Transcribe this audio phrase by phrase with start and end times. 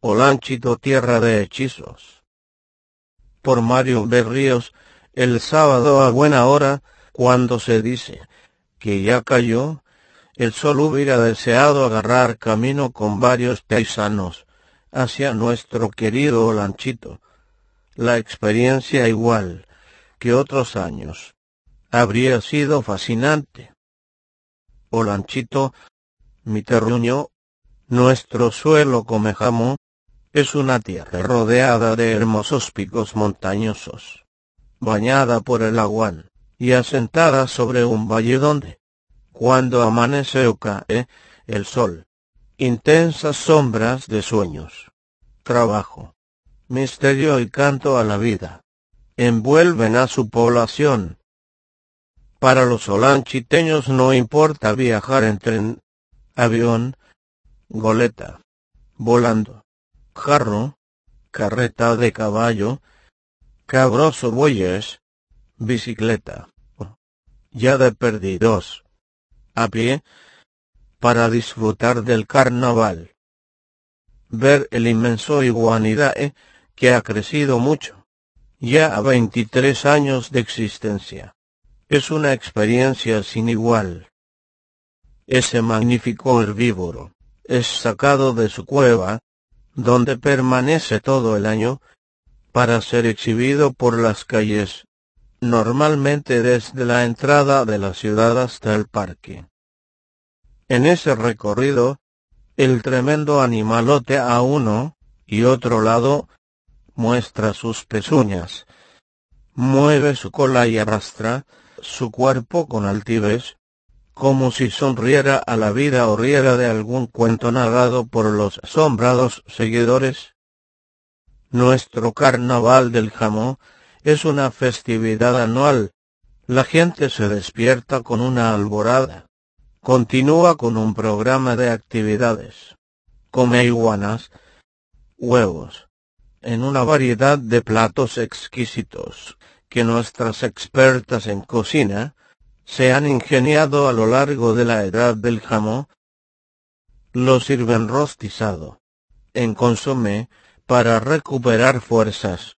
[0.00, 2.22] Olanchito tierra de hechizos.
[3.42, 4.72] Por Mario Berríos,
[5.12, 8.20] el sábado a buena hora, cuando se dice
[8.78, 9.82] que ya cayó,
[10.36, 14.46] el sol hubiera deseado agarrar camino con varios paisanos
[14.92, 17.20] hacia nuestro querido Olanchito.
[17.96, 19.66] La experiencia igual
[20.20, 21.34] que otros años
[21.90, 23.72] habría sido fascinante.
[24.90, 25.74] Olanchito,
[26.44, 27.30] mi terruño,
[27.88, 29.76] nuestro suelo comejamo,
[30.32, 34.26] es una tierra rodeada de hermosos picos montañosos,
[34.78, 38.80] bañada por el aguán, y asentada sobre un valle donde,
[39.32, 41.08] cuando amanece o cae,
[41.46, 42.06] el sol,
[42.56, 44.90] intensas sombras de sueños,
[45.44, 46.14] trabajo,
[46.66, 48.62] misterio y canto a la vida,
[49.16, 51.18] envuelven a su población.
[52.38, 55.82] Para los solanchiteños no importa viajar en tren,
[56.34, 56.96] avión,
[57.68, 58.40] goleta,
[58.96, 59.64] volando,
[60.18, 60.76] jarro,
[61.30, 62.82] carreta de caballo,
[63.66, 65.00] cabroso bueyes,
[65.56, 66.48] bicicleta,
[67.50, 68.84] ya de perdidos,
[69.54, 70.02] a pie,
[70.98, 73.12] para disfrutar del carnaval.
[74.28, 76.34] Ver el inmenso Iguanidae,
[76.74, 78.04] que ha crecido mucho,
[78.58, 81.34] ya a 23 años de existencia.
[81.88, 84.08] Es una experiencia sin igual.
[85.26, 87.12] Ese magnífico herbívoro,
[87.44, 89.20] es sacado de su cueva,
[89.78, 91.80] donde permanece todo el año,
[92.50, 94.88] para ser exhibido por las calles,
[95.40, 99.46] normalmente desde la entrada de la ciudad hasta el parque.
[100.66, 102.00] En ese recorrido,
[102.56, 106.28] el tremendo animalote a uno y otro lado
[106.96, 108.66] muestra sus pezuñas,
[109.54, 111.46] mueve su cola y arrastra
[111.80, 113.57] su cuerpo con altivez,
[114.18, 119.44] como si sonriera a la vida o riera de algún cuento narrado por los asombrados
[119.46, 120.34] seguidores.
[121.50, 123.58] Nuestro carnaval del jamón
[124.02, 125.92] es una festividad anual.
[126.48, 129.26] La gente se despierta con una alborada.
[129.80, 132.74] Continúa con un programa de actividades.
[133.30, 134.32] Come iguanas,
[135.16, 135.86] huevos,
[136.40, 139.38] en una variedad de platos exquisitos,
[139.68, 142.16] que nuestras expertas en cocina
[142.68, 145.88] se han ingeniado a lo largo de la edad del jamón,
[147.14, 148.78] lo sirven rostizado,
[149.32, 150.28] en consomé,
[150.66, 152.58] para recuperar fuerzas,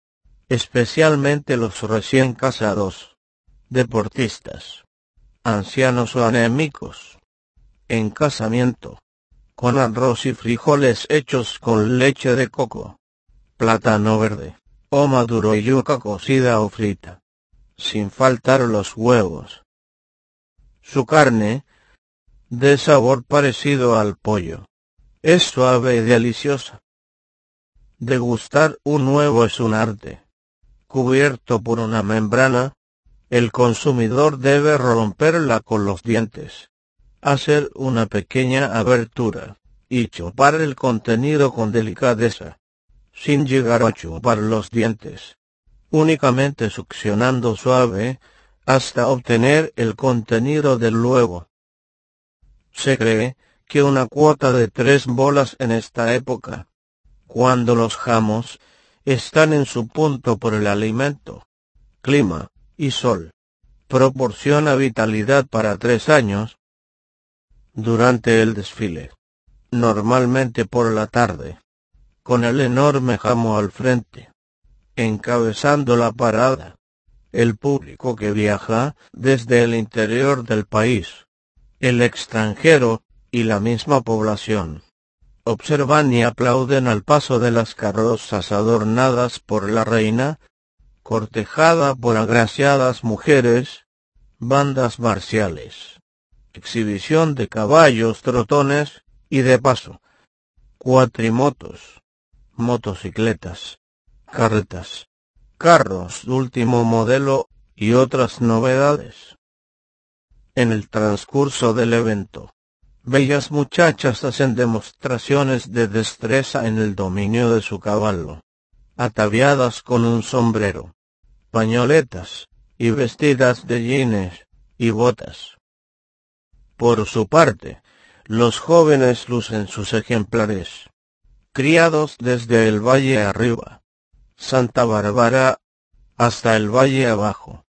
[0.49, 3.19] especialmente los recién casados,
[3.69, 4.85] deportistas,
[5.45, 7.19] ancianos o anémicos,
[7.87, 8.99] en casamiento,
[9.55, 12.97] con arroz y frijoles hechos con leche de coco,
[13.59, 14.57] plátano verde,
[14.89, 17.21] o maduro y yuca cocida o frita,
[17.77, 19.63] sin faltar los huevos,
[20.91, 21.67] su carne,
[22.49, 24.65] de sabor parecido al pollo,
[25.21, 26.81] es suave y deliciosa.
[27.99, 30.23] Degustar un huevo es un arte.
[30.87, 32.73] Cubierto por una membrana,
[33.29, 36.71] el consumidor debe romperla con los dientes,
[37.21, 39.59] hacer una pequeña abertura,
[39.91, 42.61] y chupar el contenido con delicadeza,
[43.13, 45.37] sin llegar a chupar los dientes,
[45.91, 48.21] únicamente succionando suave,
[48.69, 51.49] hasta obtener el contenido del huevo.
[52.71, 56.69] Se cree que una cuota de tres bolas en esta época,
[57.27, 58.61] cuando los jamos
[59.07, 61.47] están en su punto por el alimento,
[62.03, 63.31] clima y sol,
[63.87, 66.59] proporciona vitalidad para tres años.
[67.73, 69.13] Durante el desfile,
[69.71, 71.59] normalmente por la tarde,
[72.23, 74.31] con el enorme jamo al frente,
[74.95, 76.78] encabezando la parada,
[77.39, 81.29] el público que viaja desde el interior del país,
[81.79, 84.83] el extranjero, y la misma población.
[85.45, 90.41] Observan y aplauden al paso de las carrozas adornadas por la reina,
[91.05, 93.87] cortejada por agraciadas mujeres,
[94.41, 96.01] bandas marciales,
[96.55, 100.01] exhibición de caballos trotones, y de paso,
[100.77, 102.03] cuatrimotos,
[102.57, 103.79] motocicletas,
[104.27, 105.07] carretas,
[105.59, 109.37] carros último modelo y otras novedades.
[110.55, 112.55] En el transcurso del evento,
[113.03, 118.41] bellas muchachas hacen demostraciones de destreza en el dominio de su caballo,
[118.97, 120.95] ataviadas con un sombrero,
[121.51, 122.47] pañoletas,
[122.79, 124.47] y vestidas de jeans
[124.79, 125.57] y botas.
[126.77, 127.83] Por su parte,
[128.25, 130.89] los jóvenes lucen sus ejemplares,
[131.53, 133.83] criados desde el valle arriba,
[134.39, 135.59] Santa Bárbara,
[136.17, 137.65] hasta el valle abajo,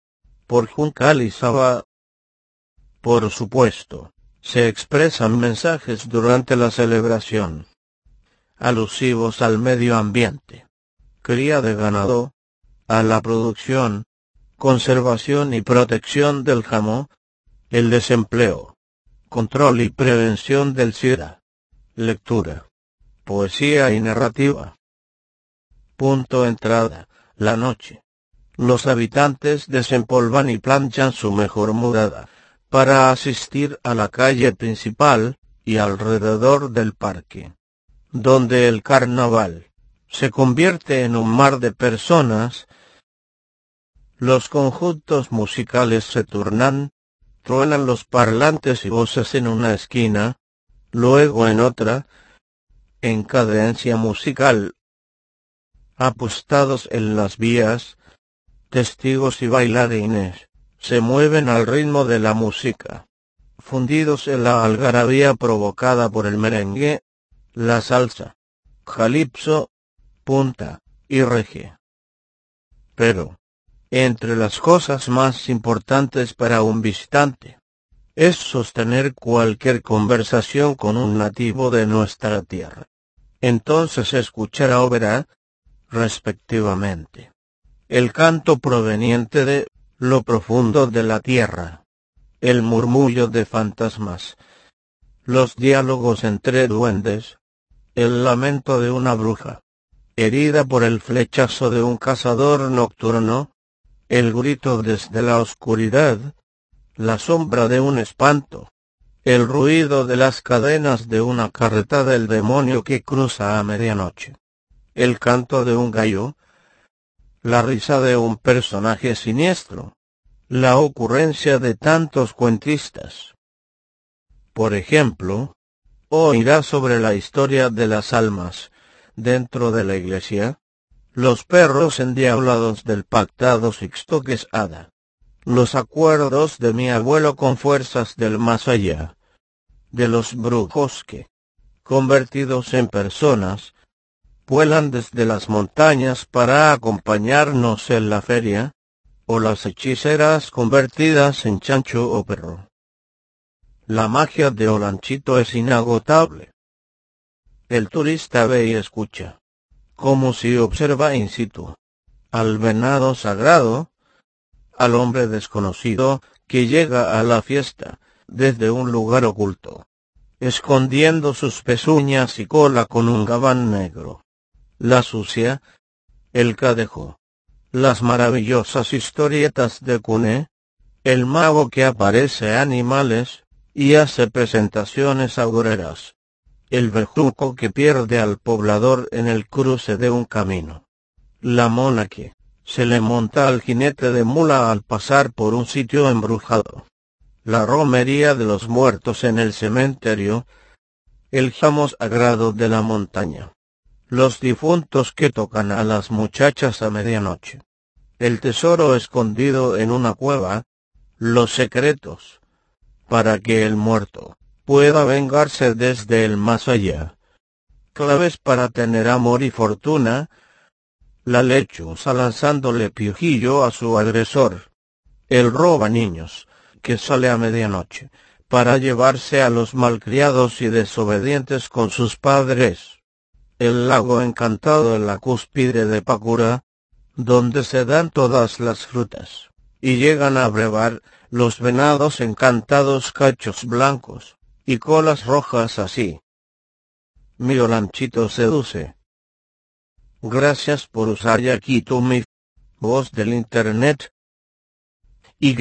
[0.47, 1.85] por Juncal y Saba.
[3.01, 7.67] Por supuesto, se expresan mensajes durante la celebración.
[8.59, 10.67] alusivos al medio ambiente,
[11.23, 12.33] cría de ganado,
[12.89, 14.05] a la producción,
[14.57, 17.09] conservación y protección del jamón,
[17.69, 18.77] el desempleo,
[19.29, 21.43] control y prevención del SIDA,
[21.95, 22.67] lectura,
[23.25, 24.77] poesía y narrativa.
[25.97, 28.03] Punto entrada, la noche.
[28.57, 32.29] Los habitantes desempolvan y planchan su mejor mudada,
[32.69, 37.53] para asistir a la calle principal, y alrededor del parque,
[38.13, 39.67] donde el carnaval
[40.09, 42.69] se convierte en un mar de personas,
[44.17, 46.91] los conjuntos musicales se turnan,
[47.43, 50.37] truenan los parlantes y voces en una esquina,
[50.93, 52.07] luego en otra,
[53.03, 54.76] en cadencia musical.
[55.97, 57.97] Apostados en las vías,
[58.69, 60.49] testigos y bailarines,
[60.79, 63.07] se mueven al ritmo de la música,
[63.59, 67.01] fundidos en la algarabía provocada por el merengue,
[67.55, 68.37] la salsa,
[68.85, 69.71] calipso,
[70.23, 71.79] punta, y regie.
[72.95, 73.39] Pero,
[73.91, 77.59] entre las cosas más importantes para un visitante,
[78.15, 82.87] es sostener cualquier conversación con un nativo de nuestra tierra.
[83.41, 85.27] Entonces escuchará verá,
[85.97, 87.33] respectivamente,
[87.89, 89.67] el canto proveniente de
[89.99, 91.85] lo profundo de la tierra,
[92.41, 94.37] el murmullo de fantasmas,
[95.25, 97.39] los diálogos entre duendes,
[97.95, 99.61] el lamento de una bruja,
[100.17, 103.51] herida por el flechazo de un cazador nocturno,
[104.09, 106.19] el grito desde la oscuridad,
[106.95, 108.69] la sombra de un espanto,
[109.25, 114.35] el ruido de las cadenas de una carreta del demonio que cruza a medianoche,
[114.97, 116.37] el canto de un gallo,
[117.43, 119.93] la risa de un personaje siniestro,
[120.49, 123.35] la ocurrencia de tantos cuentistas.
[124.55, 125.55] Por ejemplo,
[126.09, 128.73] oirá sobre la historia de las almas,
[129.17, 130.61] dentro de la iglesia,
[131.13, 134.89] los perros endiablados del pactado Sixto Quesada,
[135.45, 139.15] los acuerdos de mi abuelo con fuerzas del más allá,
[139.91, 141.27] de los brujos que,
[141.83, 143.75] convertidos en personas,
[144.47, 148.73] vuelan desde las montañas para acompañarnos en la feria,
[149.27, 152.69] o las hechiceras convertidas en chancho o perro.
[153.87, 156.53] La magia de Olanchito es inagotable.
[157.69, 159.41] El turista ve y escucha
[159.97, 161.75] como si observa in situ
[162.31, 163.91] al venado sagrado,
[164.77, 167.99] al hombre desconocido que llega a la fiesta
[168.29, 169.87] desde un lugar oculto,
[170.39, 174.26] escondiendo sus pezuñas y cola con un gabán negro,
[174.79, 175.63] la sucia,
[176.33, 177.19] el cadejo,
[177.73, 180.49] las maravillosas historietas de Cune,
[181.05, 183.45] el mago que aparece animales
[183.75, 186.17] y hace presentaciones agoreras
[186.71, 190.85] el bejuco que pierde al poblador en el cruce de un camino.
[191.41, 192.33] La mona que
[192.65, 196.87] se le monta al jinete de mula al pasar por un sitio embrujado.
[197.45, 200.47] La romería de los muertos en el cementerio.
[201.31, 203.53] El jamo sagrado de la montaña.
[204.09, 207.61] Los difuntos que tocan a las muchachas a medianoche.
[208.21, 210.63] El tesoro escondido en una cueva.
[211.19, 212.41] Los secretos.
[213.09, 217.17] Para que el muerto pueda vengarse desde el más allá.
[217.95, 220.31] Claves para tener amor y fortuna.
[221.25, 224.71] La lechuza lanzándole piojillo a su agresor.
[225.29, 226.47] El roba niños,
[226.81, 228.11] que sale a medianoche,
[228.47, 233.01] para llevarse a los malcriados y desobedientes con sus padres.
[233.59, 236.65] El lago encantado en la cúspide de Pacura,
[237.15, 244.37] donde se dan todas las frutas, y llegan a brevar los venados encantados cachos blancos
[244.67, 246.21] y colas rojas así.
[247.39, 248.95] Mi lanchito seduce.
[250.21, 252.25] Gracias por usar Yaquito mi
[252.79, 254.13] voz del internet.
[255.39, 255.55] Y